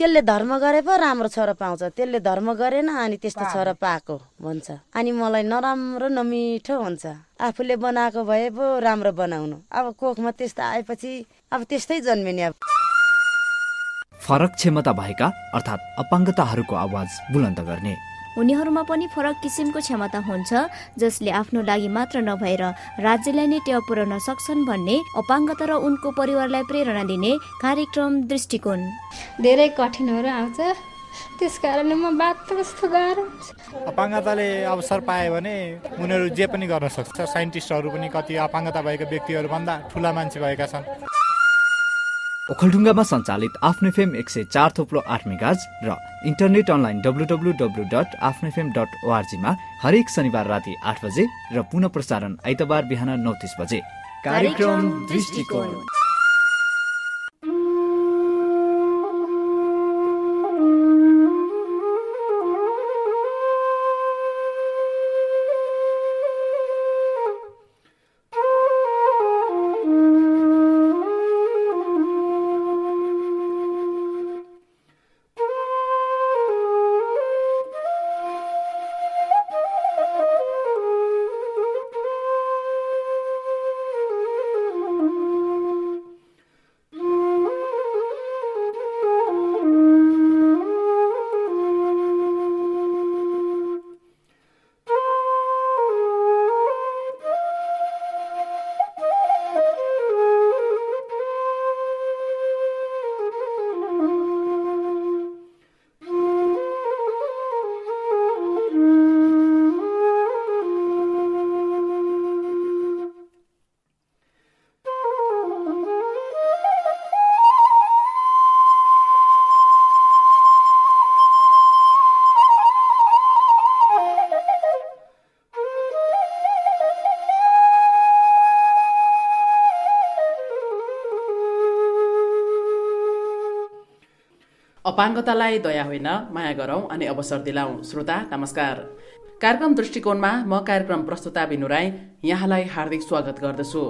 त्यसले 0.00 0.20
धर्म 0.24 0.56
गरे 0.64 0.80
पो 0.80 0.96
राम्रो 0.96 1.28
छोरा 1.28 1.52
पाउँछ। 1.60 1.92
त्यसले 1.92 2.24
धर्म 2.24 2.56
गरेन 2.56 2.88
अनि 2.88 3.16
त्यस्तो 3.20 3.44
छोरा 3.52 3.72
पाएको 3.76 4.16
भन्छ। 4.40 4.96
अनि 4.96 5.12
मलाई 5.12 5.44
नराम्रो 5.44 6.08
नमिठो 6.08 6.72
हुन्छ। 6.72 7.04
आफूले 7.36 7.76
बनाएको 7.76 8.24
भए 8.24 8.48
पो 8.56 8.64
राम्रो 8.80 9.12
बनाउनु। 9.12 9.56
अब 9.68 9.92
कोखमा 10.00 10.30
त्यस्तो 10.40 10.62
आएपछि 10.64 11.12
अब 11.52 11.60
त्यस्तै 11.68 12.00
जन्मिने 12.00 12.42
अब। 12.48 12.54
फरक 14.24 14.52
क्षमता 14.56 14.92
भएका 14.96 15.28
अर्थात् 15.52 15.82
अपाङ्गताहरूको 16.00 16.74
आवाज 16.76 17.08
बुलन्द 17.32 17.60
गर्ने। 17.60 17.94
उनीहरूमा 18.38 18.82
पनि 18.86 19.06
फरक 19.14 19.36
किसिमको 19.42 19.80
क्षमता 19.80 20.18
हुन्छ 20.28 20.50
जसले 20.98 21.30
आफ्नो 21.40 21.60
लागि 21.66 21.88
मात्र 21.88 22.20
नभएर 22.22 22.62
राज्यलाई 23.06 23.46
नै 23.46 23.58
टेवा 23.66 23.80
पुर्याउन 23.88 24.18
सक्छन् 24.28 24.66
भन्ने 24.70 24.96
अपाङ्गता 25.18 25.64
र 25.66 25.72
उनको 25.82 26.08
परिवारलाई 26.14 26.62
प्रेरणा 26.70 27.04
दिने 27.10 27.32
कार्यक्रम 27.64 28.12
दृष्टिकोण। 28.30 28.80
धेरै 29.42 29.68
कठिनहरू 29.74 30.28
आउँछ। 30.28 30.60
त्यस 31.38 31.58
कारणले 31.58 31.94
म 31.94 32.14
बात 32.16 32.36
कस्तो 32.52 32.86
गाह्रो 32.86 33.24
अपाङ्गताले 33.90 34.48
अवसर 34.64 35.00
पायो 35.08 35.32
भने 35.34 35.54
उनीहरू 35.98 36.28
जे 36.38 36.46
पनि 36.46 36.66
गर्न 36.70 36.88
सक्छ। 36.88 37.16
साइन्टिस्टहरू 37.34 37.88
पनि 37.90 38.08
कति 38.14 38.34
अपाङ्गता 38.46 38.80
भएका 38.86 39.06
व्यक्तिहरूभन्दा 39.10 39.74
ठुला 39.90 40.10
मान्छे 40.12 40.38
भएका 40.40 40.66
छन्। 40.70 40.84
ओखलढुङ्गामा 42.52 43.02
सञ्चालित 43.08 43.58
आफ्नो 43.62 43.90
फेम 43.96 44.14
एक 44.20 44.30
सय 44.30 44.44
चार 44.54 44.72
थोप्लो 44.78 45.00
आठ 45.14 45.26
मेगाज 45.30 45.66
र 45.84 45.94
internet 46.30 46.70
online 46.70 47.00
W 47.04 47.24
W 47.32 47.52
W 47.60 47.84
dot 47.92 48.16
आफ्नो 48.28 48.66
डट 48.78 48.96
ओआरजीमा 49.06 49.54
हरेक 49.82 50.10
शनिबार 50.10 50.46
राति 50.48 50.74
आठ 50.84 51.04
बजे 51.04 51.26
र 51.54 51.62
पुनः 51.70 51.94
प्रसारण 51.94 52.36
आइतबार 52.46 52.90
बिहान 52.90 53.16
नौ 53.22 53.38
तिस 53.42 53.54
बजे 53.60 53.80
कार्यक्रम 54.24 54.90
दृष्टिकोण 55.06 55.68
अपाङ्गतालाई 135.00 135.58
दया 135.64 135.84
होइन 135.84 136.08
माया 136.28 136.52
गरौँ 136.52 136.80
अनि 136.92 137.06
अवसर 137.06 137.38
दिलाऊ 137.42 137.70
श्रोता 137.90 138.16
नमस्कार। 138.32 138.76
कार्यक्रम 139.42 139.74
दृष्टिकोणमा 139.74 140.32
म 140.44 140.58
कार्यक्रम 140.68 141.02
प्रस्तुता 141.08 141.44
बिनु 141.46 141.66
राई 141.72 141.86
यहाँलाई 142.24 142.64
हार्दिक 142.74 143.02
स्वागत 143.02 143.40
गर्दछु। 143.40 143.84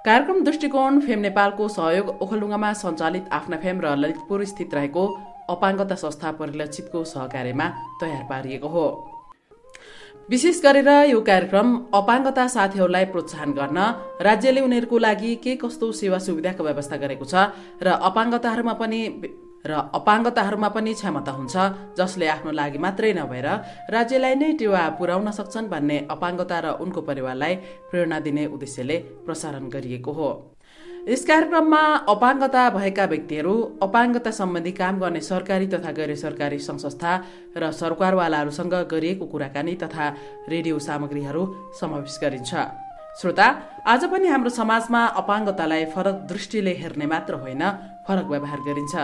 कार्यक्रम 0.00 0.42
दृष्टिकोण 0.44 1.00
फेम 1.00 1.20
नेपालको 1.28 1.68
सहयोग 1.68 2.16
ओखलडुङ्गामा 2.22 2.72
सञ्चालित 2.80 3.32
आफ्ना 3.32 3.56
फेम 3.60 3.80
र 3.84 3.96
ललितपुर 4.00 4.44
स्थित 4.48 4.74
रहेको 4.74 5.08
अपाङ्गता 5.52 6.04
संस्था 6.08 6.32
परिलक्षितको 6.40 7.04
सहकार्यमा 7.06 7.72
तयार 8.00 8.22
पारिएको 8.30 8.68
हो। 8.68 8.86
विशेष 10.32 10.60
गरेर 10.64 10.88
यो 11.12 11.20
कार्यक्रम 11.20 11.68
अपाङ्गता 11.92 12.44
साथीहरूलाई 12.52 13.04
प्रोत्साहन 13.12 13.50
गर्न 13.52 13.78
राज्यले 14.26 14.60
उनीहरूको 14.64 14.98
लागि 15.04 15.34
के 15.44 15.52
कस्तो 15.60 15.90
सेवा 15.92 16.18
सुविधाको 16.26 16.64
व्यवस्था 16.64 16.96
गरेको 17.02 17.24
छ 17.32 17.34
र 17.84 17.88
अपाङ्गताहरूमा 18.08 18.74
पनि 18.80 19.00
र 19.68 19.72
अपाङ्गताहरूमा 19.98 20.68
पनि 20.76 20.92
क्षमता 20.94 21.32
हुन्छ 21.36 21.54
जसले 22.00 22.26
आफ्नो 22.36 22.50
लागि 22.60 22.78
मात्रै 22.80 23.12
नभएर 23.20 23.48
राज्यलाई 23.96 24.34
नै 24.40 24.50
टेवा 24.56 24.82
पुर्याउन 24.98 25.30
सक्छन् 25.38 25.68
भन्ने 25.68 25.98
अपाङ्गता 26.16 26.56
र 26.64 26.66
उनको 26.80 27.00
परिवारलाई 27.10 27.54
प्रेरणा 27.92 28.18
दिने 28.26 28.46
उद्देश्यले 28.56 28.96
प्रसारण 29.28 29.68
गरिएको 29.68 30.12
हो। 30.12 30.30
यस 31.02 31.24
कार्यक्रममा 31.26 31.82
अपाङ्गता 32.06 32.62
भएका 32.70 33.04
व्यक्तिहरू 33.12 33.52
अपाङ्गता 33.82 34.30
सम्बन्धी 34.30 34.72
काम 34.72 34.98
गर्ने 35.02 35.20
सरकारी 35.20 35.66
तथा 35.66 35.90
गैर 35.98 36.14
सरकारी 36.14 36.58
संस्था 36.62 37.12
र 37.58 37.70
सरकारवालाहरूसँग 37.74 38.74
गरिएको 38.86 39.26
कुराकानी 39.26 39.74
तथा 39.82 40.06
रेडियो 40.48 40.78
सामग्रीहरू 40.78 41.42
समावेश 41.74 42.18
गरिन्छ। 42.22 42.52
श्रोता 43.18 43.46
आज 43.84 44.04
पनि 44.12 44.28
हाम्रो 44.30 44.50
समाजमा 44.54 45.02
अपाङ्गतालाई 45.22 45.84
फरक 45.90 46.22
दृष्टिले 46.30 46.74
हेर्ने 46.78 47.06
मात्र 47.10 47.34
होइन 47.42 47.62
फरक 48.06 48.26
व्यवहार 48.30 48.60
गरिन्छ। 48.62 48.94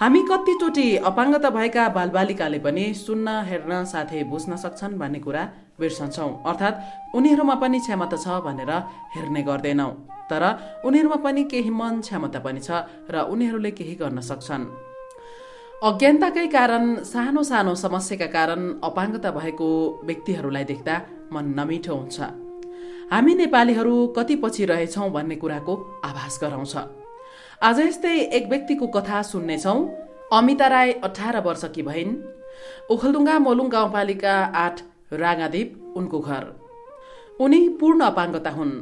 हामी 0.00 0.20
कतिचोटि 0.30 0.86
अपाङ्गता 1.08 1.50
भएका 1.56 1.88
बालबालिकाले 1.96 2.58
पनि 2.60 2.84
सुन्न 2.96 3.28
हेर्न 3.48 3.72
साथै 3.92 4.22
बुझ्न 4.28 4.60
सक्छन् 4.60 4.98
भन्ने 5.00 5.20
कुरा 5.24 5.42
बिर्सन्छौँ। 5.80 6.30
अर्थात् 6.46 7.16
उनीहरूमा 7.16 7.54
पनि 7.62 7.78
क्षमता 7.80 8.16
छ 8.16 8.26
भनेर 8.46 8.72
हेर्ने 9.14 9.42
गर्दैनौँ। 9.42 9.92
तर 10.30 10.42
उनीहरूमा 10.84 11.18
पनि 11.24 11.42
केही 11.52 11.70
मन 11.70 12.00
क्षमता 12.00 12.40
पनि 12.44 12.60
छ 12.60 12.70
र 13.10 13.24
उनीहरूले 13.32 13.70
केही 13.70 13.94
गर्न 13.94 14.20
सक्छन्। 14.20 14.64
अज्ञानताकै 15.78 16.46
कारण 16.50 16.84
सानो 17.06 17.42
सानो 17.42 17.74
समस्याका 17.74 18.26
कारण 18.26 18.60
अपाङ्गता 18.82 19.30
भएको 19.30 19.68
व्यक्तिहरूलाई 20.04 20.64
देख्दा 20.64 20.94
मन 21.32 21.44
नमिठो 21.58 21.94
हुन्छ। 21.94 22.18
हामी 23.12 23.34
नेपालीहरू 23.34 23.94
कति 24.16 24.34
पछि 24.42 24.64
रहेछौँ 24.66 25.08
भन्ने 25.10 25.36
कुराको 25.36 25.74
आभास 26.04 26.38
गराउँछ। 26.42 26.74
आज 27.62 27.78
यस्तै 27.80 28.14
एक 28.36 28.44
व्यक्तिको 28.48 28.86
कथा 28.86 29.22
सुन्नेछौँ। 29.22 29.80
अमिता 30.32 30.66
राई 30.68 30.92
अठार 31.06 31.40
वर्षकी 31.40 31.82
भइन्। 31.82 32.12
ओखलडुङ्गा 32.90 33.38
मोलुङ 33.38 33.68
गाउँपालिका 33.68 34.34
आठ 34.54 34.76
रागादीप 35.12 35.94
उनको 35.96 36.20
घर। 36.20 36.44
उनी 37.40 37.68
पूर्ण 37.68 38.00
अपाङ्गता 38.00 38.50
हुन्। 38.50 38.72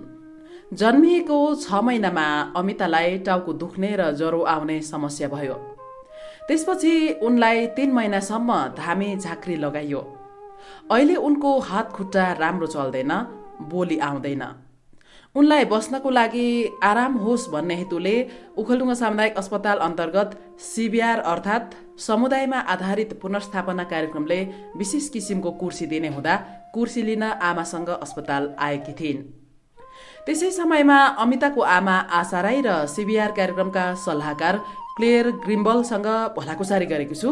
जन्मिएको 0.75 1.55
छ 1.55 1.73
महिनामा 1.73 2.53
अमितालाई 2.57 3.19
टाउको 3.19 3.53
दुख्ने 3.53 3.97
र 3.97 4.13
ज्वरो 4.13 4.43
आउने 4.43 4.81
समस्या 4.83 5.29
भयो। 5.29 5.55
त्यसपछि 6.49 7.13
उनलाई 7.23 7.67
तीन 7.67 7.93
महिनासम्म 7.93 8.69
धामी 8.69 9.17
झाँक्री 9.17 9.57
लगाइयो। 9.57 10.01
अहिले 10.91 11.15
उनको 11.15 11.59
हात 11.59 11.93
खुट्टा 11.93 12.33
राम्रो 12.33 12.67
चल्दैन 12.67 13.13
बोली 13.63 13.99
आउँदैन। 13.99 14.43
उनलाई 15.37 15.65
बस्नको 15.71 16.11
लागि 16.11 16.47
आराम 16.83 17.15
होस् 17.25 17.49
भन्ने 17.53 17.75
हेतुले 17.77 18.17
उखलडुङ्गा 18.57 18.95
सामुदायिक 19.01 19.37
अस्पताल 19.37 19.79
अन्तर्गत 19.87 20.31
सिबिआर 20.65 21.19
अर्थात् 21.33 21.75
समुदायमा 22.01 22.59
आधारित 22.75 23.13
पुनर्स्थापना 23.23 23.85
कार्यक्रमले 23.93 24.41
विशेष 24.77 25.09
किसिमको 25.09 25.51
कुर्सी 25.61 25.87
दिने 25.87 26.09
हुँदा 26.15 26.37
कुर्सी 26.75 27.03
लिन 27.03 27.23
आमासँग 27.23 27.89
अस्पताल 27.97 28.55
आएकी 28.59 28.93
थिइन्। 29.01 29.21
त्यसै 30.27 30.51
समयमा 30.51 30.99
अमिताको 31.25 31.61
आमा 31.77 31.97
आशा 32.21 32.41
राई 32.41 32.61
र 32.67 32.87
सिबिआर 32.95 33.31
कार्यक्रमका 33.39 33.85
सल्लाहकार 34.07 34.57
क्लेयर 34.97 35.31
ग्रिम्बलसँग 35.45 36.09
भलाकुसारी 36.39 36.87
गरेको 36.87 37.15
छु। 37.15 37.29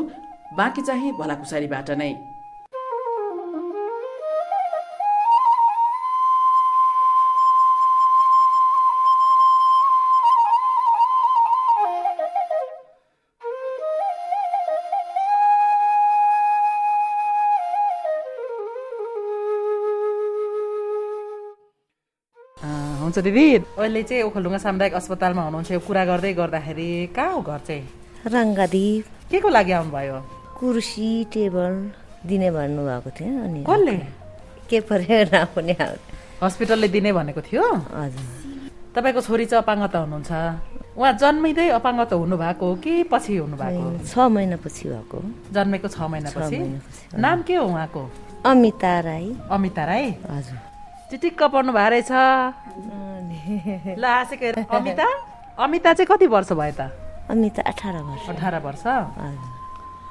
बाँकी 0.57 0.83
चाहिँ 0.83 1.13
भलाकुसारीबाट 1.19 1.91
नै। 1.99 2.13
हुनुहुन्छ 23.15 23.31
दिदी। 23.31 23.79
अहिले 23.79 24.03
चाहिँ 24.03 24.23
ओखलढुङ्गा 24.27 24.59
सामुदायिक 24.59 24.95
अस्पतालमा 24.99 25.43
हुनुहुन्छ 25.47 25.71
यो 25.71 25.81
कुरा 25.87 26.03
गर्दै 26.11 26.33
गर्दाखेरि 26.35 27.15
कहाँ 27.15 27.33
हो 27.33 27.41
घर 27.47 27.61
चाहिँ? 27.63 27.85
रङ्गादीप। 28.27 29.05
के 29.31 29.39
को 29.39 29.49
लागि 29.49 29.73
आउनुभयो 29.73 30.19
कुर्सी 30.59 31.11
टेबल 31.31 31.73
दिने 32.27 32.51
भन्नुभएको 32.51 33.11
थियो 33.15 33.31
अनि 33.47 33.61
कसले? 33.63 33.97
के 34.67 34.79
पऱ्यो 34.91 35.19
नपुने 35.31 35.75
हस्पिटलले 36.43 36.89
दिने 36.91 37.11
भनेको 37.15 37.41
थियो? 37.41 37.63
हजुर। 37.63 38.27
तपाईँको 38.95 39.21
छोरी 39.23 39.45
चाहिँ 39.47 39.63
अपाङ्गता 39.63 39.99
हुनुहुन्छ। 39.99 40.31
उहाँ 40.99 41.13
जन्मिँदै 41.15 41.69
अपाङ्गता 41.79 42.15
हुनुभएको 42.19 42.65
हो 42.67 42.75
कि 42.83 43.03
पछि 43.11 43.37
हुनुभएको 43.39 44.11
छ 44.11 44.15
महिनापछि 44.27 44.85
भएको 44.91 45.19
जन्मेको 45.55 45.89
छ 45.89 45.99
महिनापछि? 46.03 46.59
महिनापछि, 46.59 47.19
नाम 47.19 47.39
के 47.47 47.55
हो 47.55 47.65
उहाँको? 47.67 48.03
अमिता 48.43 48.95
राई। 49.07 49.27
अमिता 49.51 49.85
राई? 49.87 50.07
हजुर। 50.31 50.59
चिटिक्क 51.11 51.43
पर्नु 51.53 51.73
भएको 51.73 51.91
रहेछ। 51.91 52.11
ल 53.99 54.05
हाँसेको 54.05 54.45
हेर। 54.45 54.57
अमिता? 54.71 55.07
अमिता 55.59 55.93
चाहिँ 55.93 56.07
कति 56.11 56.27
वर्ष 56.27 56.53
भयो 56.53 56.73
त? 56.81 56.91
अमिता 57.31 57.63
अठार 57.63 57.97
वर्ष। 58.03 58.29
अठार 58.31 58.55
वर्ष? 58.65 58.85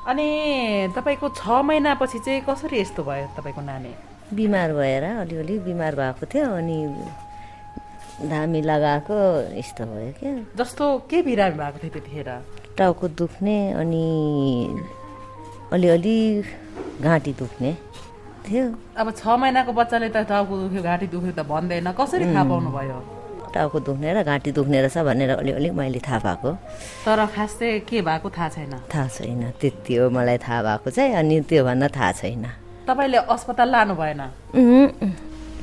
अनि 0.07 0.27
तपाईँको 0.95 1.29
छ 1.29 1.61
महिनापछि 1.65 2.19
चाहिँ 2.19 2.41
कसरी 2.49 2.79
यस्तो 2.79 3.03
भयो 3.03 3.27
तपाईँको 3.37 3.61
नानी? 3.61 3.93
बिमार 4.33 4.73
भएर 4.73 5.03
अलिअलि 5.03 5.57
बिमार 5.65 5.95
भएको 5.95 6.25
थियो 6.25 6.47
अनि 6.59 6.77
धामी 8.29 8.61
लगाएको 8.61 9.17
यस्तो 9.57 9.83
भयो 9.85 10.11
क्या। 10.19 10.33
जस्तो 10.57 10.85
के 11.09 11.21
बिरामी 11.21 11.57
भएको 11.57 11.77
थियो 11.81 11.91
त्यतिखेर? 11.93 12.29
टाउको 12.77 13.07
दुख्ने 13.19 13.57
अनि 13.81 14.05
अलिअलि 15.73 16.19
घाँटी 17.01 17.33
दुख्ने 17.33 17.71
थियो। 18.45 18.65
अब 18.97 19.07
छ 19.17 19.27
महिनाको 19.27 19.71
बच्चाले 19.73 20.09
त 20.09 20.17
टाउको 20.29 20.53
दुख्यो 20.61 20.81
घाँटी 20.83 21.07
दुख्यो 21.07 21.31
त 21.31 21.47
भन्दैन। 21.47 21.91
कसरी 21.97 22.25
थाहा 22.33 22.43
पाउनु 22.43 22.69
भयो 22.71 23.22
टाउको 23.53 23.79
दुख्ने 23.79 24.13
र 24.13 24.23
घाँटी 24.23 24.51
दुख्ने 24.51 24.81
रहेछ 24.81 24.97
भनेर 24.97 25.29
अलिअलि 25.37 25.69
मैले 25.69 25.99
थाहा 26.01 26.19
पाएको। 26.19 26.51
तर 27.05 27.25
खास 27.35 27.51
चाहिँ 27.59 27.79
के 27.85 28.01
भएको 28.01 28.29
थाहा 28.29 28.49
छैन? 28.49 28.73
थाहा 28.89 29.07
छैन 29.07 29.41
त्यति 29.61 29.93
हो 29.95 30.09
मलाई 30.09 30.37
थाहा 30.41 30.59
भएको 30.63 30.89
चाहिँ 30.89 31.13
अनि 31.15 31.41
त्योभन्दा 31.47 31.87
थाहा 31.87 32.11
छैन। 32.11 32.45
तपाईँले 32.89 33.17
अस्पताल 33.29 33.69
लानु 33.71 33.93
भएन? 33.95 34.21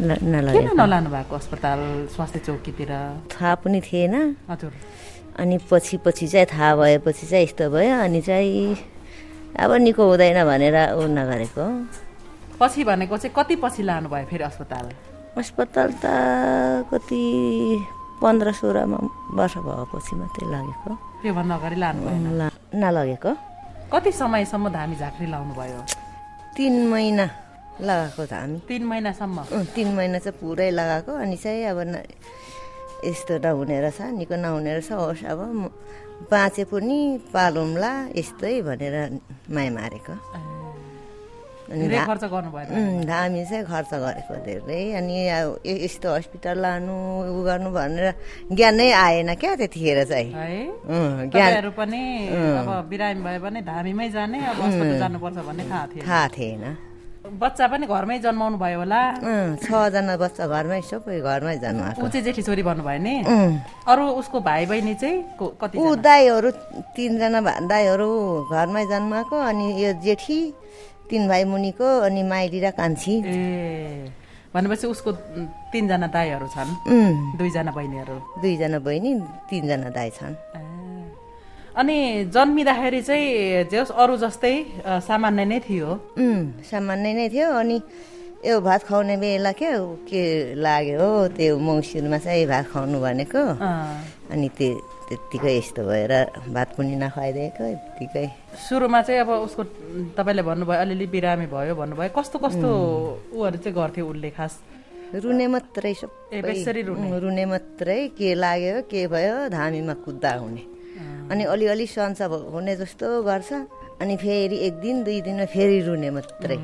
नलानु 0.01 1.11
भएको 1.11 1.35
अस्पताल 1.37 1.81
स्वास्थ्य 2.15 2.39
चौकीतिर? 2.47 2.93
थाहा 3.29 3.55
पनि 3.61 3.81
थिएन। 3.81 4.15
हजुर। 4.49 4.73
अनि 5.41 5.59
पछि 5.71 5.97
पछि 6.05 6.27
चाहिँ 6.29 6.47
थाहा 6.47 6.77
भएपछि 6.77 7.27
चाहिँ 7.27 7.45
यस्तो 7.45 7.71
भयो 7.71 7.99
अनि 8.01 8.21
चाहिँ 8.21 8.77
अब 9.61 9.73
निको 9.83 10.03
हुँदैन 10.09 10.45
भनेर 10.45 10.77
ऊ 10.95 11.03
नगरेको। 11.11 11.67
पछि 12.61 12.85
भनेको 12.85 13.17
चाहिँ 13.17 13.35
कति 13.37 13.57
पछि 13.57 13.83
लानु 13.83 14.09
भयो 14.09 14.27
फेरि 14.31 14.45
अस्पताल? 14.45 14.87
अस्पताल 15.39 15.91
त 16.03 16.05
कति 16.91 17.23
पन्ध्र 18.23 18.53
सोह्रमा 18.53 18.99
वर्ष 19.39 19.55
भएपछि 19.63 20.15
मात्रै 20.17 20.47
लगेको। 20.53 20.91
त्योभन्दा 21.23 21.55
अगाडि 21.55 21.77
लानु 21.81 22.01
नलगेको। 22.75 23.33
कति 23.93 24.11
समयसम्म 24.13 24.69
धामी 24.75 24.97
झाँक्री 24.97 25.27
लाउनु 25.31 25.55
भयो 25.55 25.81
तिन 26.57 26.75
महिना 26.91 27.27
लगाएको 27.81 28.23
हामी 28.27 28.59
तिन 28.69 28.83
महिनासम्म? 28.91 29.39
तिन 29.75 29.89
महिना 29.97 30.19
चाहिँ 30.19 30.39
पुरै 30.41 30.71
लगाएको 30.71 31.13
अनि 31.15 31.37
चाहिँ 31.37 31.65
अब 31.71 31.79
न 31.89 31.95
यस्तो 33.07 33.39
नहुने 33.39 33.81
रहेछ 33.81 34.01
निको 34.19 34.37
नहुने 34.37 34.73
रहेछ 34.77 34.93
होस् 34.93 35.25
अब 35.25 35.41
बाँचे 36.31 36.65
पनि 36.69 36.99
पालौँला 37.33 37.93
यस्तै 38.13 38.61
भनेर 38.67 38.97
माया 39.49 39.71
मारेको। 39.73 40.15
धामी 41.71 43.45
चाहिँ 43.47 43.65
खर्च 43.65 43.93
गरेको 43.95 44.35
धेरै 44.43 44.83
अनि 44.99 45.17
यस्तो 45.87 46.09
हस्पिटल 46.15 46.59
लानु 46.59 46.95
उ 47.31 47.39
गर्नु 47.47 47.71
भनेर 47.71 48.07
ज्ञानै 48.51 48.91
आएन 48.91 49.31
क्या 49.39 49.55
त्यतिखेर 49.55 49.99
चाहिँ। 50.11 50.35
है? 50.35 50.67
अँ, 50.67 51.31
ज्ञान 51.31 51.31
तपाईँहरू 51.31 51.71
पनि 51.79 52.03
बिरामी 52.91 53.23
भयो 53.23 53.41
भने 53.47 53.61
धामीमै 53.63 54.09
जाने 54.11 54.39
जानुपर्छ 54.99 55.39
भन्ने 55.47 55.65
थाहा 55.71 55.87
थियो 55.95 56.03
थाहा 56.03 56.27
थिएन। 56.35 56.65
बच्चा 57.21 57.67
पनि 57.71 57.87
घरमै 57.87 58.19
जन्माउनु 58.19 58.57
भयो 58.59 58.79
होला। 58.83 59.01
छजना 59.63 60.15
बच्चा 60.19 60.45
घरमै 60.51 60.81
सबै 60.91 61.21
घरमै 61.23 61.57
जन्माएको। 61.63 62.03
ऊ 62.03 62.09
चाहिँ 62.11 62.25
जेठी 62.27 62.43
छोरी 62.43 62.63
भन्नुभयो 62.67 62.99
नि? 62.99 63.15
अरू 63.87 64.03
उसको 64.19 64.41
भाइ 64.43 64.67
बहिनी 64.67 64.95
चाहिँ 64.99 65.39
कति 65.39 65.79
ऊ 65.79 65.95
दाईहरू 66.03 66.51
तिनजना 66.97 67.41
दाईहरू 67.71 68.11
घरमै 68.51 68.85
जन्माएको 68.91 69.37
अनि 69.37 69.67
यो 69.85 69.91
जेठी 70.03 70.41
तिन 71.11 71.29
भाइ 71.29 71.45
मुनिको 71.45 71.89
अनि 72.07 72.23
माइली 72.23 72.59
र 72.63 72.71
कान्छी। 72.79 73.15
ए 73.27 74.11
भनेपछि 74.55 74.87
उसको 74.87 75.11
तिनजना 75.71 76.07
दाईहरू 76.11 76.47
छन्? 76.55 76.71
दुईजना 77.39 77.71
बहिनीहरू? 77.71 78.17
दुईजना 78.43 78.79
बहिनी 78.79 79.13
तिनजना 79.51 79.89
दाई 79.91 80.11
छन्। 80.11 80.35
अनि 81.71 81.97
जन्मिँदाखेरि 82.35 83.01
चाहिँ 83.03 83.71
जस 83.71 83.91
अरू 83.95 84.17
जस्तै 84.19 84.55
सामान्य 85.07 85.45
नै 85.47 85.59
थियो। 85.63 85.89
सामान्य 86.67 87.13
नै 87.15 87.29
थियो। 87.31 87.49
अनि 87.63 87.77
यो 88.43 88.61
भात 88.61 88.81
खुवाउने 88.89 89.17
बेला 89.23 89.53
के 89.55 89.71
हो, 89.79 89.87
के 90.09 90.23
लाग्यो? 90.59 90.99
हो 90.99 91.29
त्यो 91.37 91.55
मङ्सिरमा 91.61 92.19
चाहिँ 92.19 92.47
भात 92.51 92.65
खुवाउनु 92.73 92.99
भनेको। 93.01 93.43
अनि 94.35 94.49
त्यो 94.59 94.75
त्यत्तिकै 95.11 95.53
यस्तो 95.59 95.83
भएर 95.91 96.13
भात 96.55 96.69
पनि 96.79 96.95
नखुवाइदिएको 97.03 97.65
यत्तिकै 97.67 98.27
सुरुमा 98.63 99.01
चाहिँ 99.03 99.21
अब 99.27 99.31
उसको 99.51 99.63
तपाईँले 100.15 100.43
भन्नुभयो 100.47 100.79
अलिअलि 100.81 101.07
बिरामी 101.11 101.47
भयो 101.51 101.75
भन्नुभयो। 101.75 102.11
कस्तो 102.15 102.39
कस्तो 102.39 102.69
ऊहरू 103.35 103.59
चाहिँ 103.59 103.75
गर्थ्यो 103.75 104.07
उसले 104.07 104.31
खास? 104.39 104.55
रुने 105.11 105.47
मात्रै 105.51 105.95
सबै। 105.99 106.83
रुने। 106.87 107.45
मात्रै। 107.51 108.01
के 108.15 108.29
लाग्यो 108.39 108.87
के 108.87 109.01
भयो 109.11 109.51
धामीमा 109.51 109.95
कुद्दा 110.07 110.33
हुने। 110.39 110.63
अनि 111.31 111.43
अलिअलि 111.45 111.87
सन्च 111.91 112.23
हुने 112.55 112.75
जस्तो 112.79 113.07
गर्छ। 113.27 113.51
अनि 113.99 114.15
फेरि 114.17 114.57
एक 114.67 114.75
दिन 114.79 115.03
दुई 115.03 115.21
दिनमा 115.27 115.47
फेरि 115.51 115.79
रुने 115.91 116.11
मात्रै। 116.15 116.59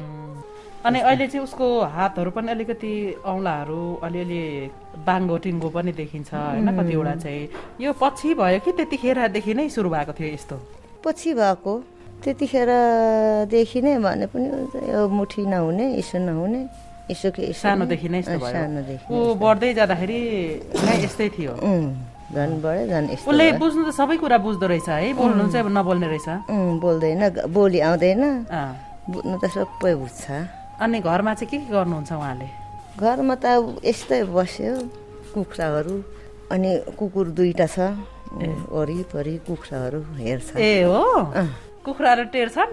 अनि 0.85 0.99
अहिले 1.01 1.27
चाहिँ 1.27 1.45
उसको 1.45 1.67
हातहरू 1.97 2.31
पनि 2.31 2.51
अलिकति 2.53 2.93
औँलाहरू 3.25 3.81
अलिअलि 4.07 4.43
बाङ्गो 5.07 5.37
टिङ्गो 5.45 5.69
पनि 5.77 5.93
देखिन्छ 5.93 6.31
होइन 6.35 6.69
कतिवटा 6.79 7.15
चाहिँ। 7.25 7.49
यो 7.81 7.93
पछि 8.03 8.35
भयो 8.35 8.59
कि 8.65 8.71
त्यतिखेरदेखि 8.77 9.53
नै 9.55 9.69
सुरु 9.73 9.89
भएको 9.91 10.13
थियो 10.19 10.29
यस्तो? 10.35 10.57
पछि 11.05 11.31
भएको। 11.35 11.73
त्यतिखेरदेखि 12.25 13.81
नै 13.83 13.95
भने 14.05 14.27
पनि 14.33 14.47
यो 14.93 15.01
मुठी 15.09 15.43
नहुने 15.47 15.87
यसो 16.01 16.19
नहुने 16.19 16.63
सानोदेखि 17.07 18.09
नै 18.09 18.21
ऊ 19.11 19.35
बढ्दै 19.39 19.71
जाँदाखेरि 19.79 20.19
नै 20.87 20.95
यस्तै 21.05 21.29
थियो। 21.37 21.53
झन् 22.35 22.55
बढ्यो 22.63 22.85
झन् 22.91 23.07
उसले। 23.15 23.47
बुझ्नु 23.63 23.83
त 23.87 23.91
सबै 23.95 24.17
कुरा 24.19 24.39
बुझ्दो 24.43 24.67
रहेछ 24.67 24.89
है 24.89 25.13
बोल्नु 25.15 25.45
चाहिँ 25.53 25.65
अब 25.67 25.71
नबोल्ने 25.71 26.07
रहेछ। 26.11 26.29
बोल्दैन 26.83 27.23
बोली 27.55 27.79
आउँदैन। 27.87 28.23
बुझ्नु 29.07 29.37
त 29.39 29.45
सबै 29.55 29.95
बुझ्छ। 30.03 30.25
अनि 30.81 30.99
घरमा 31.01 31.33
चाहिँ 31.35 31.51
के 31.51 31.59
के 31.65 31.73
गर्नुहुन्छ 31.73 32.13
उहाँले? 32.13 32.49
घरमा 33.01 33.35
त 33.41 33.47
यस्तै 33.85 34.23
बस्यो 34.29 34.75
कुखुराहरू 35.33 35.95
अनि 36.53 36.71
कुकुर 36.99 37.27
दुईटा 37.37 37.67
छ। 37.67 37.79
वरिपरि 38.69 39.35
कुखुराहरू 39.49 40.01
हेर्छ। 40.21 40.57
ए 40.57 40.83
हो? 40.85 41.03
कुखुराहरू 41.85 42.25
टेर्छन्। 42.35 42.73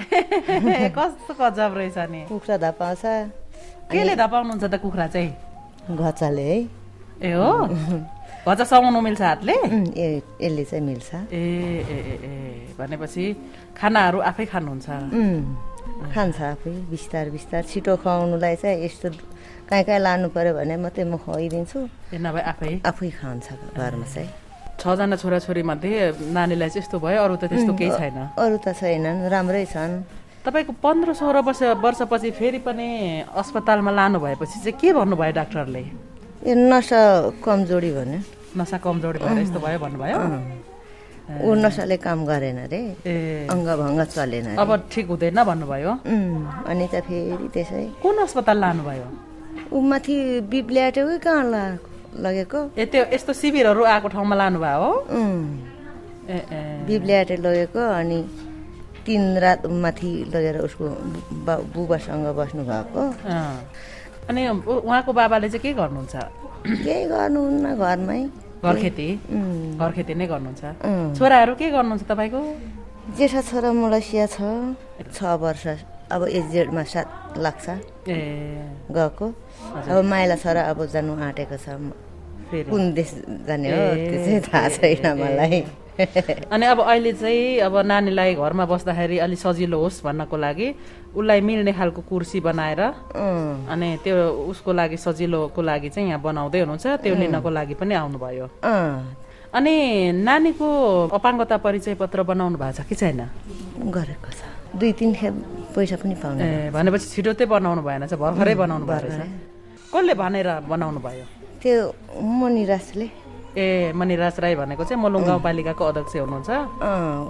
कस्तो 0.96 1.32
गजब 1.34 1.72
रहेछ 1.76 1.98
नि। 2.10 2.20
कुखुरा 2.30 2.56
धपाउँछ। 2.64 3.04
केले 3.90 4.14
धपाउनुहुन्छ 4.14 4.64
त 4.64 4.74
कुखुरा 4.78 5.06
चाहिँ? 5.10 5.30
घचाले 5.90 6.46
है। 6.46 6.58
ए 7.26 7.32
हो? 7.34 7.50
भजा 8.46 8.64
समाउनु 8.64 9.00
मिल्छ 9.00 9.22
हातले? 9.22 9.54
ए 9.98 10.22
यसले 10.40 10.64
चाहिँ 10.64 10.84
मिल्छ। 10.86 11.10
ए 11.34 11.44
ए 11.84 11.98
ए 12.22 12.32
भनेपछि 12.78 13.24
खानाहरू 13.76 14.18
आफै 14.30 14.44
खानुहुन्छ? 14.52 14.86
खान्छ 16.14 16.40
आफै 16.40 16.72
बिस्तार 16.90 17.30
बिस्तार। 17.30 17.62
छिटो 17.70 17.96
खुवाउनुलाई 18.02 18.56
चाहिँ 18.56 18.84
यस्तो 18.84 19.08
कहीँ 19.68 19.84
कहीँ 19.84 20.00
लानु 20.00 20.28
पर्यो 20.34 20.52
भने 20.58 20.76
मात्रै 20.80 21.04
म 21.04 21.16
खुवाइदिन्छु। 21.20 21.78
ए 22.14 22.18
नभए 22.18 22.42
आफै? 22.52 22.72
आफै 22.90 23.10
खान्छ 23.20 23.46
घरमा 23.76 24.06
चाहिँ। 24.08 24.30
छजना 24.80 25.16
छोराछोरी 25.20 25.62
मध्ये 25.62 25.92
नानीलाई 26.32 26.68
चाहिँ 26.72 26.82
यस्तो 26.82 26.96
भयो 27.04 27.20
अरू 27.20 27.36
त 27.36 27.44
त्यस्तो 27.52 27.72
केही 27.76 27.90
छैन? 28.00 28.18
अरू 28.34 28.56
त 28.64 28.72
छैनन् 28.80 29.28
राम्रै 29.28 29.64
छन्। 29.68 29.92
तपाईँको 30.40 30.72
पन्ध्र 30.80 31.12
सोह्र 31.20 31.36
वर्ष 31.44 31.62
वर्षपछि 31.84 32.30
फेरि 32.32 32.58
पनि 32.64 32.88
अस्पतालमा 33.28 33.92
लानु 33.92 34.18
भएपछि 34.24 34.58
चाहिँ 34.64 34.78
के 34.80 34.88
भन्नुभयो 34.96 35.32
डाक्टरले? 35.36 35.82
यो 36.48 36.54
नसा 36.56 37.00
कमजोरी 37.44 37.90
भन्यो। 37.92 38.20
नसा 38.56 38.76
कमजोरी 38.80 39.18
भएर 39.20 39.38
यस्तो 39.44 39.58
भयो 39.60 39.78
भन्नुभयो? 39.84 40.18
ऊ 41.30 41.54
नसाले 41.62 41.96
काम 42.02 42.18
गरेन 42.26 42.58
रे। 42.72 42.80
अङ्गभङ्ग 43.54 44.00
चलेन। 44.14 44.46
अब 44.58 44.70
ठिक 44.92 45.06
हुँदैन 45.06 45.38
भन्नुभयो? 45.46 45.92
अनि 46.70 46.86
त 46.92 46.94
फेरि 47.06 47.46
त्यसै। 47.54 47.84
कुन 48.02 48.16
अस्पताल 48.26 48.58
लानुभयो? 48.58 49.06
ऊ 49.72 49.78
माथि 49.80 50.16
बिप्ल्याटेकै 50.50 51.18
कहाँ 51.24 51.44
ला 51.52 51.62
लगेको? 52.18 52.60
ए 52.74 52.84
त्यो 52.90 53.02
यस्तो 53.14 53.32
शिविरहरू 53.32 53.82
आएको 53.86 54.08
ठाउँमा 54.10 54.34
लानुभयो? 54.42 54.78
हो 54.82 54.90
बिप्ल्याटे 56.86 57.36
लगेको 57.46 57.82
अनि 58.00 58.18
तिन 59.06 59.22
रात 59.42 59.66
माथि 59.66 60.10
लगेर 60.34 60.56
उसको 60.66 60.86
बुबासँग 61.74 62.26
बस्नु 62.38 62.62
भएको। 62.70 63.02
अनि 64.28 64.40
उहाँको 64.66 65.10
बाबाले 65.12 65.48
चाहिँ 65.48 65.62
के 65.62 65.72
गर्नुहुन्छ? 65.78 66.14
केही 66.84 67.04
गर्नुहुन्न 67.10 67.66
घरमै। 67.78 68.22
घर 68.60 68.74
खेती 68.76 69.08
उम्, 69.32 69.78
घर 69.80 69.90
खेती 69.96 70.12
नै 70.20 70.26
गर्नुहुन्छ। 70.28 70.62
छोराहरू 71.16 71.54
के 71.56 71.66
गर्नुहुन्छ 71.72 72.04
तपाईँको? 72.04 72.40
जेठा 73.16 73.40
छोरा 73.48 73.70
मलेसिया 73.72 74.26
छ 74.28 74.38
छ 75.16 75.18
वर्ष 75.40 75.64
अब 76.12 76.20
एजेडमा 76.28 76.82
सात 76.84 77.08
लाग्छ। 77.40 77.66
ए। 78.04 78.20
गएको। 78.92 79.26
अब 79.88 80.04
माइला 80.04 80.36
छोरा 80.42 80.62
अब 80.70 80.78
जानु 80.92 81.12
आँटेको 81.16 81.56
छ। 81.56 81.66
कुन 82.68 82.82
देश 82.92 83.10
जाने 83.48 83.68
हो 83.70 83.82
त्यो 83.96 84.18
चाहिँ 84.24 84.40
थाहा 84.44 84.68
छैन। 84.76 85.06
मलाई। 85.16 85.58
अनि 86.52 86.66
अब 86.66 86.80
अहिले 86.80 87.12
चाहिँ 87.12 87.58
अब 87.66 87.74
नानीलाई 87.90 88.34
घरमा 88.34 88.64
बस्दाखेरि 88.72 89.18
अलिक 89.24 89.38
सजिलो 89.38 89.78
होस् 89.80 90.02
भन्नको 90.04 90.36
लागि 90.36 90.68
उसलाई 91.16 91.40
मिल्ने 91.40 91.72
खालको 91.72 92.00
कुर्सी 92.08 92.40
बनाएर 92.40 92.80
अनि 92.80 93.88
त्यो 94.04 94.16
उसको 94.50 94.70
लागि 94.72 94.96
सजिलोको 94.96 95.60
लागि 95.62 95.88
चाहिँ 95.94 96.08
यहाँ 96.08 96.22
बनाउँदै 96.22 96.60
हुनुहुन्छ 96.60 96.86
त्यो 97.04 97.14
लिनको 97.14 97.50
लागि 97.50 97.74
पनि 97.80 97.94
आउनुभयो। 97.94 98.46
अनि 99.50 99.74
नानीको 100.22 100.66
अपाङ्गता 101.10 101.56
परिचय 101.58 101.94
पत्र 101.98 102.22
बनाउनु 102.22 102.56
भएको 102.58 102.72
छ 102.78 102.86
कि 102.86 102.94
छैन? 102.94 103.20
गरेको 103.90 104.30
छ। 104.30 104.40
दुई 104.78 104.92
तिन 104.94 105.10
खेप 105.18 105.34
पैसा 105.74 105.96
पनि 105.98 106.14
पाउने। 106.22 106.70
भनेपछि 106.70 107.06
छिटो 107.12 107.32
चाहिँ 107.34 107.50
बनाउनु 107.50 107.82
भएन 107.82 108.06
चाहिँ 108.06 108.20
भर्खरै 108.22 108.54
बनाउनु 108.54 108.86
भएको 108.86 109.06
रहेछ। 109.10 109.90
कसले 109.90 110.14
भनेर 110.14 110.48
बनाउनु 110.70 111.00
भयो? 111.02 111.24
त्यो 111.62 111.76
मनिराजले 112.22 113.06
ए 113.56 113.92
मनिराज 113.96 114.40
राई 114.40 114.54
भनेको 114.54 114.84
चाहिँ 114.84 115.02
मलुङ 115.02 115.22
गाउँपालिकाको 115.26 115.84
अध्यक्ष 115.84 116.14
हुनुहुन्छ। 116.16 116.50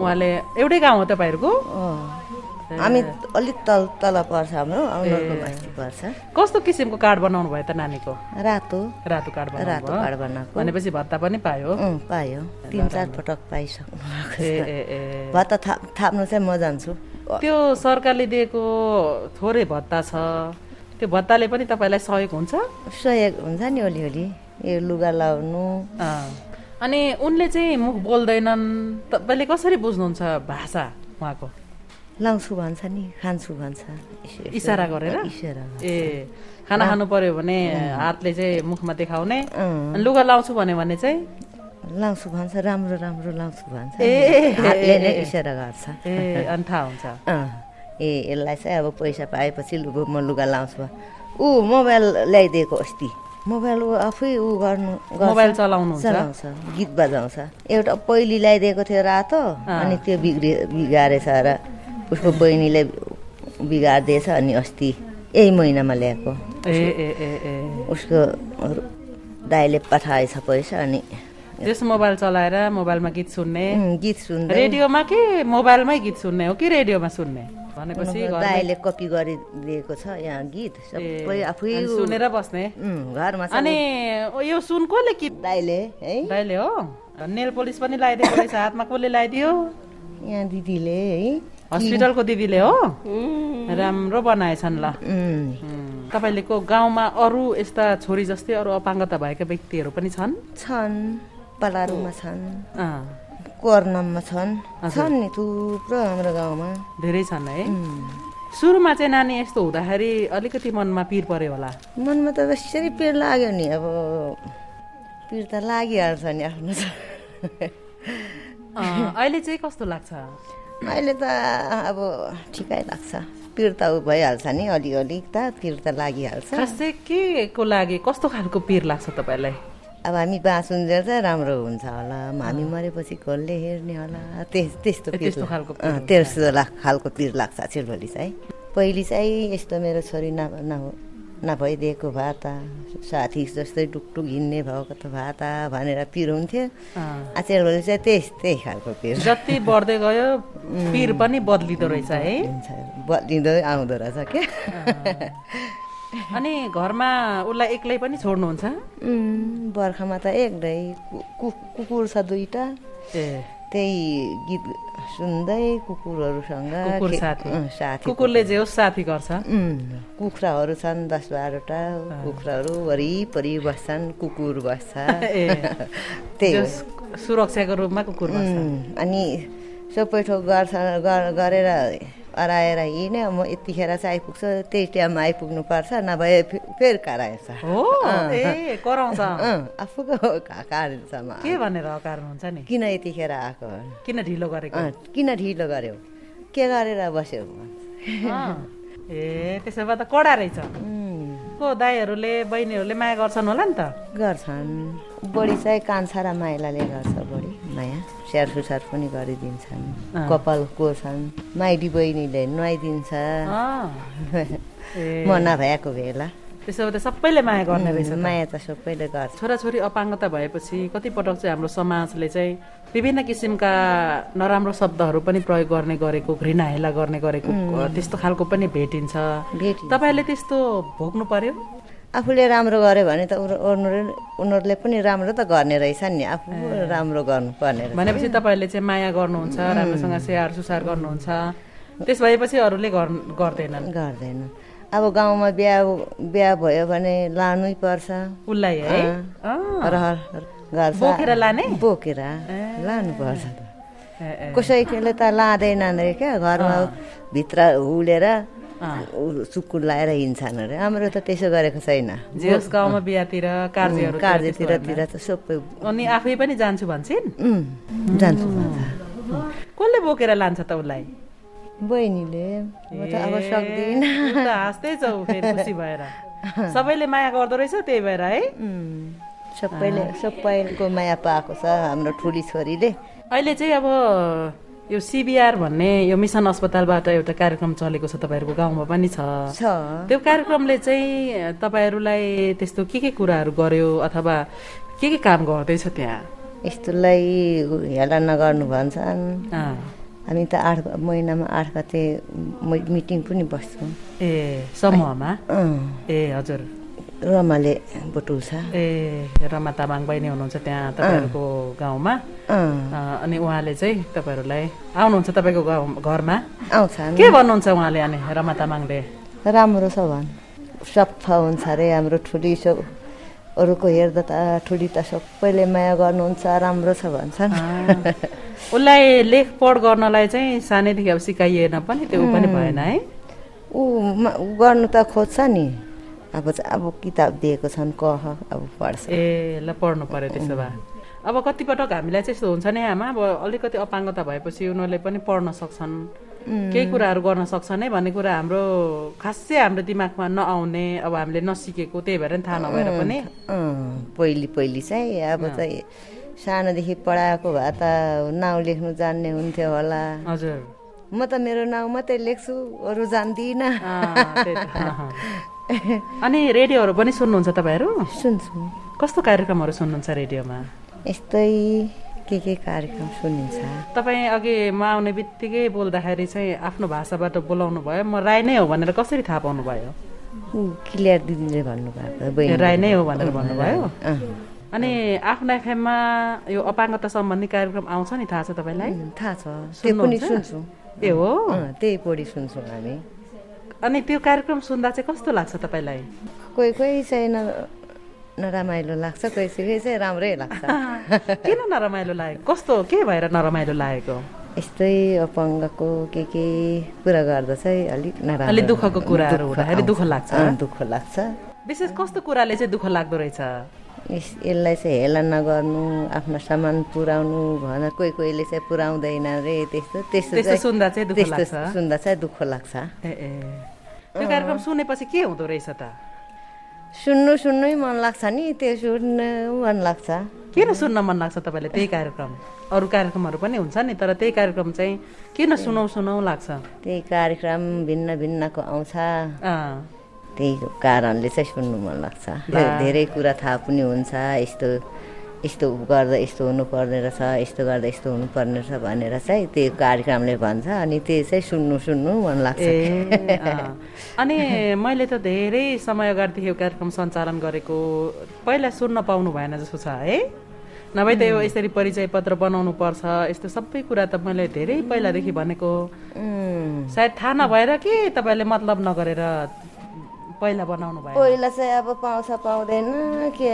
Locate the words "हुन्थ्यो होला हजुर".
359.36-360.58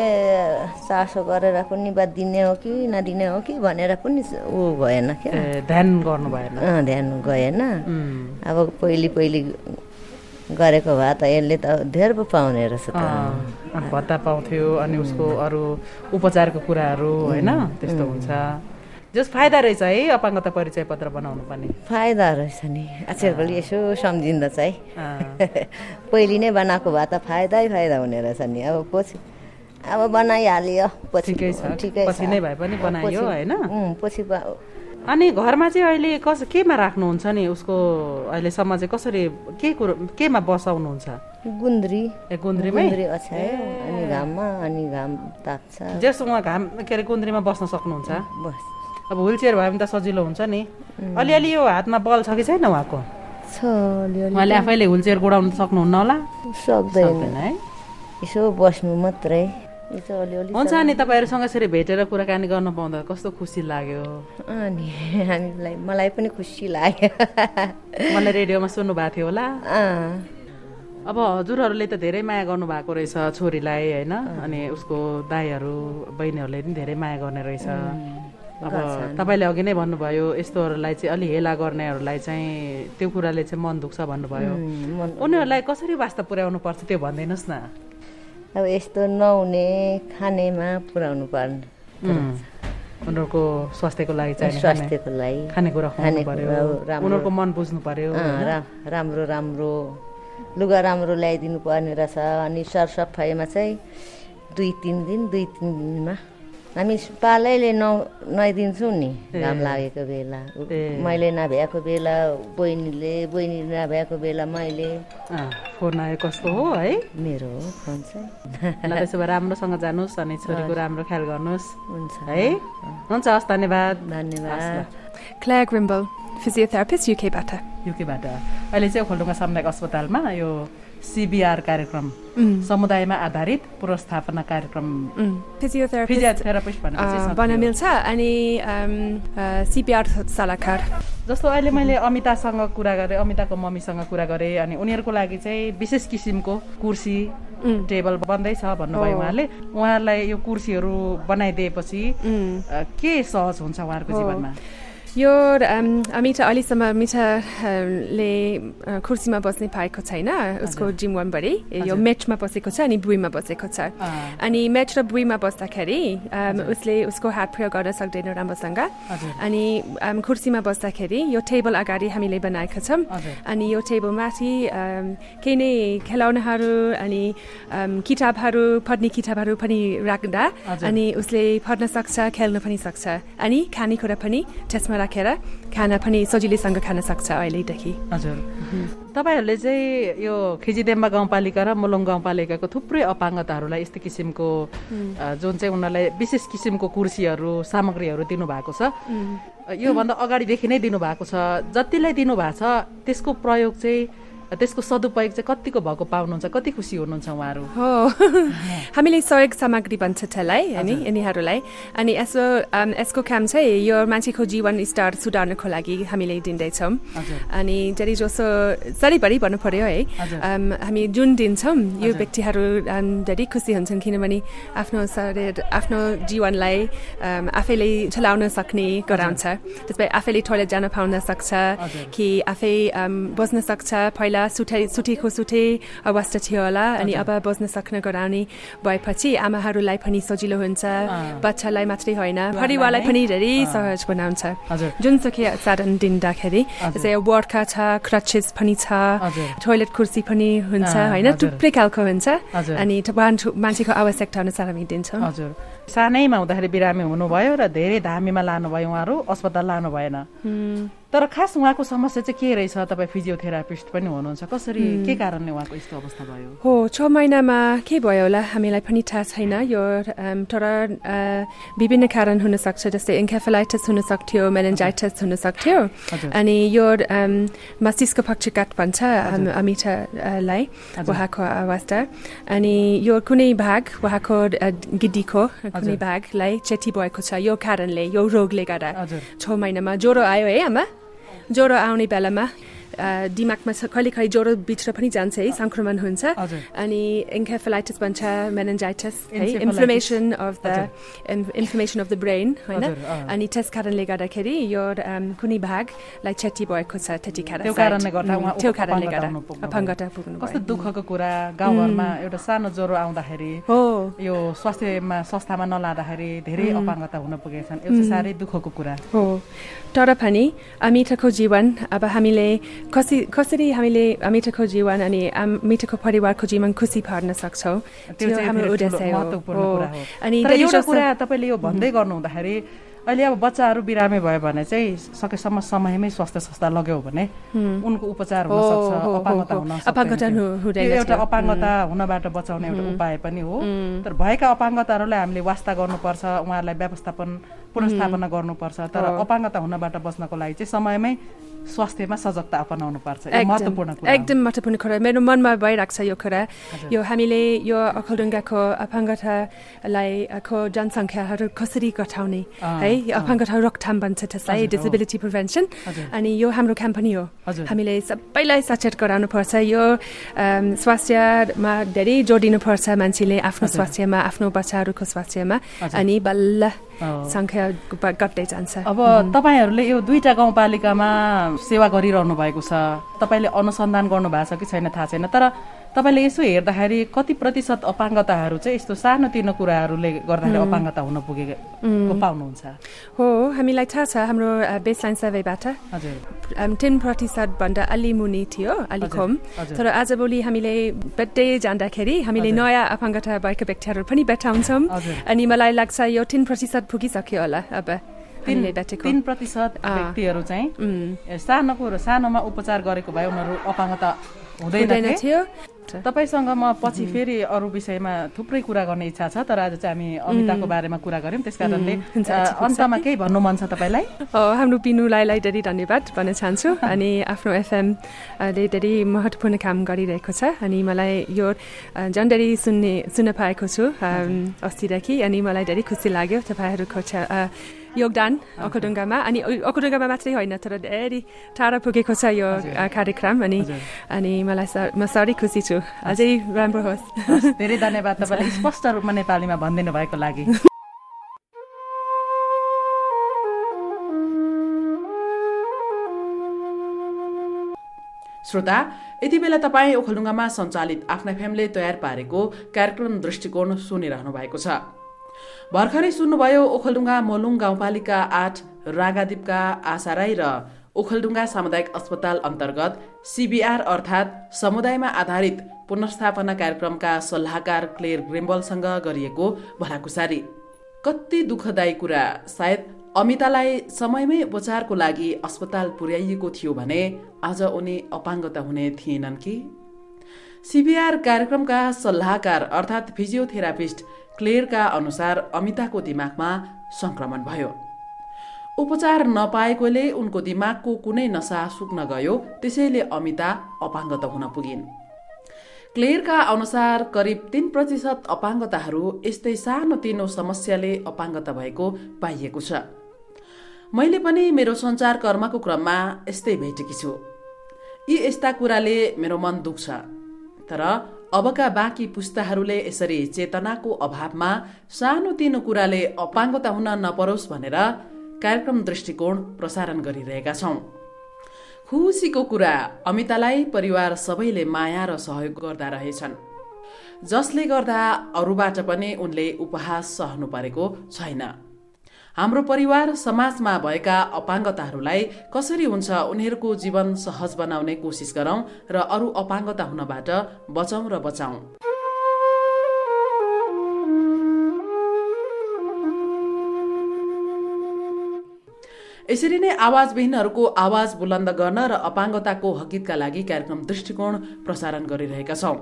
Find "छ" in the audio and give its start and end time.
52.26-52.34, 162.68-162.84, 163.72-163.96, 198.74-198.82, 201.24-201.34, 202.58-202.62, 247.72-247.76, 248.74-248.88, 266.92-266.98, 287.22-287.30, 289.40-289.44, 293.72-293.90, 306.98-307.08, 355.98-356.06, 382.60-382.72, 384.48-384.58, 394.04-394.14, 419.30-419.36, 423.54-423.70, 430.34-430.58, 442.14-442.24, 464.58-464.95, 512.60-512.84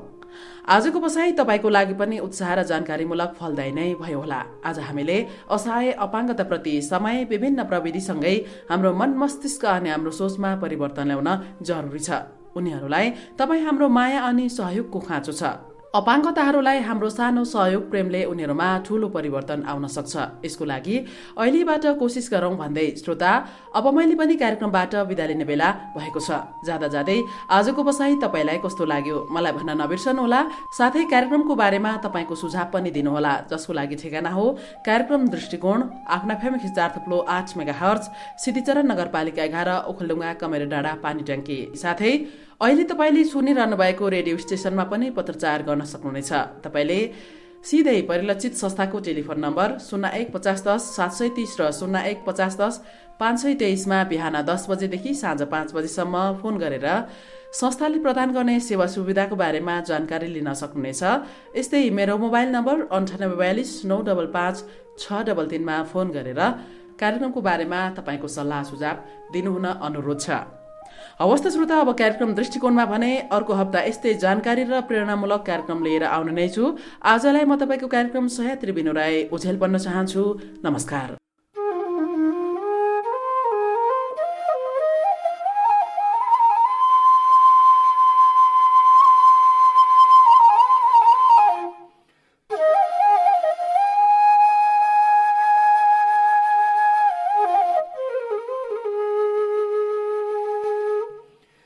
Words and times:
आजको 0.68 1.00
बसाई 1.00 1.32
तपाईँको 1.38 1.68
लागि 1.68 1.94
पनि 2.00 2.18
उत्साह 2.18 2.54
र 2.54 2.62
जानकारीमूलक 2.70 3.34
फलदायी 3.40 3.72
नै 3.72 3.88
भयो 4.00 4.18
होला। 4.20 4.40
आज 4.64 4.78
हामीले 4.88 5.18
असहाय 5.50 5.90
अपाङ्गताप्रति 6.06 6.74
समय 6.82 7.24
विभिन्न 7.30 7.64
प्रविधिसँगै 7.64 8.36
हाम्रो 8.70 8.92
मन 8.94 9.10
मस्तिष्क 9.22 9.64
अनि 9.66 9.90
हाम्रो 9.90 10.10
सोचमा 10.10 10.54
परिवर्तन 10.62 11.06
ल्याउन 11.08 11.30
जरुरी 11.62 12.02
छ। 12.06 12.10
उनीहरूलाई 12.56 13.10
तपाईँ 13.38 13.64
हाम्रो 13.66 13.88
माया 13.88 14.20
अनि 14.22 14.48
सहयोगको 14.48 14.98
खाँचो 15.00 15.32
छ। 15.32 15.73
अपाङ्गताहरूलाई 15.94 16.78
हाम्रो 16.82 17.08
सानो 17.08 17.42
सहयोग 17.46 17.82
प्रेमले 17.90 18.20
उनीहरूमा 18.26 18.68
ठूलो 18.86 19.08
परिवर्तन 19.14 19.62
आउन 19.62 19.86
सक्छ। 19.86 20.42
यसको 20.42 20.64
लागि 20.66 20.96
अहिलेबाट 21.38 21.84
कोसिस 22.00 22.26
गरौँ 22.32 22.56
भन्दै 22.58 22.86
श्रोता 22.98 23.30
अब 23.78 23.86
मैले 23.94 24.14
पनि 24.18 24.34
कार्यक्रमबाट 24.42 24.94
विदा 25.06 25.26
लिने 25.30 25.44
बेला 25.46 25.68
भएको 25.94 26.20
छ। 26.20 26.30
जाँदा 26.66 26.88
जाँदै 26.94 27.18
आजको 27.46 27.82
बसाई 27.86 28.14
तपाईँलाई 28.26 28.58
कस्तो 28.66 28.84
लाग्यो? 28.90 29.16
मलाई 29.30 29.52
भन्न 29.54 29.70
नबिर्सनुहोला 29.82 30.40
साथै 30.74 31.04
कार्यक्रमको 31.14 31.54
बारेमा 31.62 31.90
तपाईँको 32.02 32.34
सुझाव 32.42 32.66
पनि 32.74 32.90
दिनुहोला 32.90 33.32
जसको 33.54 33.72
लागि 33.78 33.96
ठेगाना 34.02 34.30
हो। 34.34 34.44
कार्यक्रम 34.82 35.22
दृष्टिकोण 35.30 35.78
आफ्ना 36.10 36.34
फेम 36.42 36.54
चार 36.74 36.90
थप्लो 36.96 37.18
आठ 37.22 37.56
मेगा 37.56 37.74
हर्च 37.78 38.02
सिद्धिचरण 38.42 38.90
नगरपालिका 38.90 39.42
एघार 39.46 39.70
ओखलडुङ्गा 39.94 40.32
कमेर 40.42 40.66
डाँडा 40.74 40.92
पानी 41.06 41.22
ट्याङ्की 41.22 41.58
साथै 41.78 42.12
अहिले 42.60 42.84
तपाईँले 42.86 43.22
सुनिरहनु 43.24 43.76
भएको 43.76 44.08
रेडियो 44.08 44.36
स्टेसनमा 44.38 44.84
पनि 44.86 45.10
पत्रचार 45.10 45.62
गर्न 45.66 45.84
सक्नुहुनेछ। 45.84 46.30
तपाईँले 46.62 46.98
सिधै 47.66 48.00
परिलक्षित 48.06 48.54
संस्थाको 48.54 48.98
टेलिफोन 49.00 49.38
नम्बर 49.40 49.78
शून्य 49.82 50.10
एक 50.14 50.30
पचास 50.32 50.62
दस 50.62 50.82
सात 50.96 51.12
सय 51.12 51.28
तिस 51.34 51.56
र 51.60 51.70
शून्य 51.74 51.98
एक 52.10 52.22
पचास 52.26 52.54
दस 52.60 52.74
पाँच 53.20 53.40
सय 53.42 53.54
तेइसमा 53.58 53.98
बिहान 54.06 54.36
दस 54.46 54.66
बजेदेखि 54.70 55.14
साँझ 55.14 55.42
पाँच 55.50 55.74
बजेसम्म 55.74 56.16
फोन 56.42 56.58
गरेर 56.58 56.86
संस्थाले 57.58 57.98
प्रदान 57.98 58.32
गर्ने 58.32 58.58
सेवा 58.60 58.86
सुविधाको 58.86 59.36
बारेमा 59.36 59.80
जानकारी 59.90 60.28
लिन 60.30 60.52
सक्नुहुनेछ। 60.54 61.02
यस्तै 61.58 61.90
मेरो 61.90 62.18
मोबाइल 62.18 62.48
नम्बर 62.54 62.86
अन्ठानब्बे 62.92 63.36
बयालिस 63.36 63.84
नौ 63.84 64.00
डबल 64.06 64.26
पाँच 64.30 64.56
छ 64.98 65.26
डबल 65.26 65.46
तिनमा 65.50 65.82
फोन 65.90 66.10
गरेर 66.16 66.40
कार्यक्रमको 67.00 67.40
बारेमा 67.40 67.80
तपाईँको 67.98 68.28
सल्लाह 68.30 68.62
सुझाव 68.70 68.96
दिनुहुन 69.32 69.66
अनुरोध 69.66 70.20
छ। 70.20 70.63
हवस् 71.20 71.42
त 71.44 71.48
श्रोता 71.54 71.76
अब 71.80 71.90
कार्यक्रम 71.94 72.34
दृष्टिकोणमा 72.34 72.84
भने 72.84 73.10
अर्को 73.30 73.54
हप्ता 73.54 73.82
यस्तै 73.86 74.14
जानकारी 74.18 74.64
र 74.66 74.80
प्रेरणामूलक 74.90 75.46
कार्यक्रम 75.46 75.84
लिएर 75.84 76.04
आउने 76.10 76.32
नै 76.34 76.48
छु। 76.50 76.74
आजलाई 77.06 77.44
म 77.46 77.54
तपाईँको 77.54 77.86
कार्यक्रम 77.86 78.26
सह्यात्री 78.34 78.72
बिनु 78.74 78.92
राई 78.92 79.28
ओझेल 79.30 79.56
बन्न 79.56 79.78
चाहन्छु। 79.78 80.22
नमस्कार। 80.66 81.23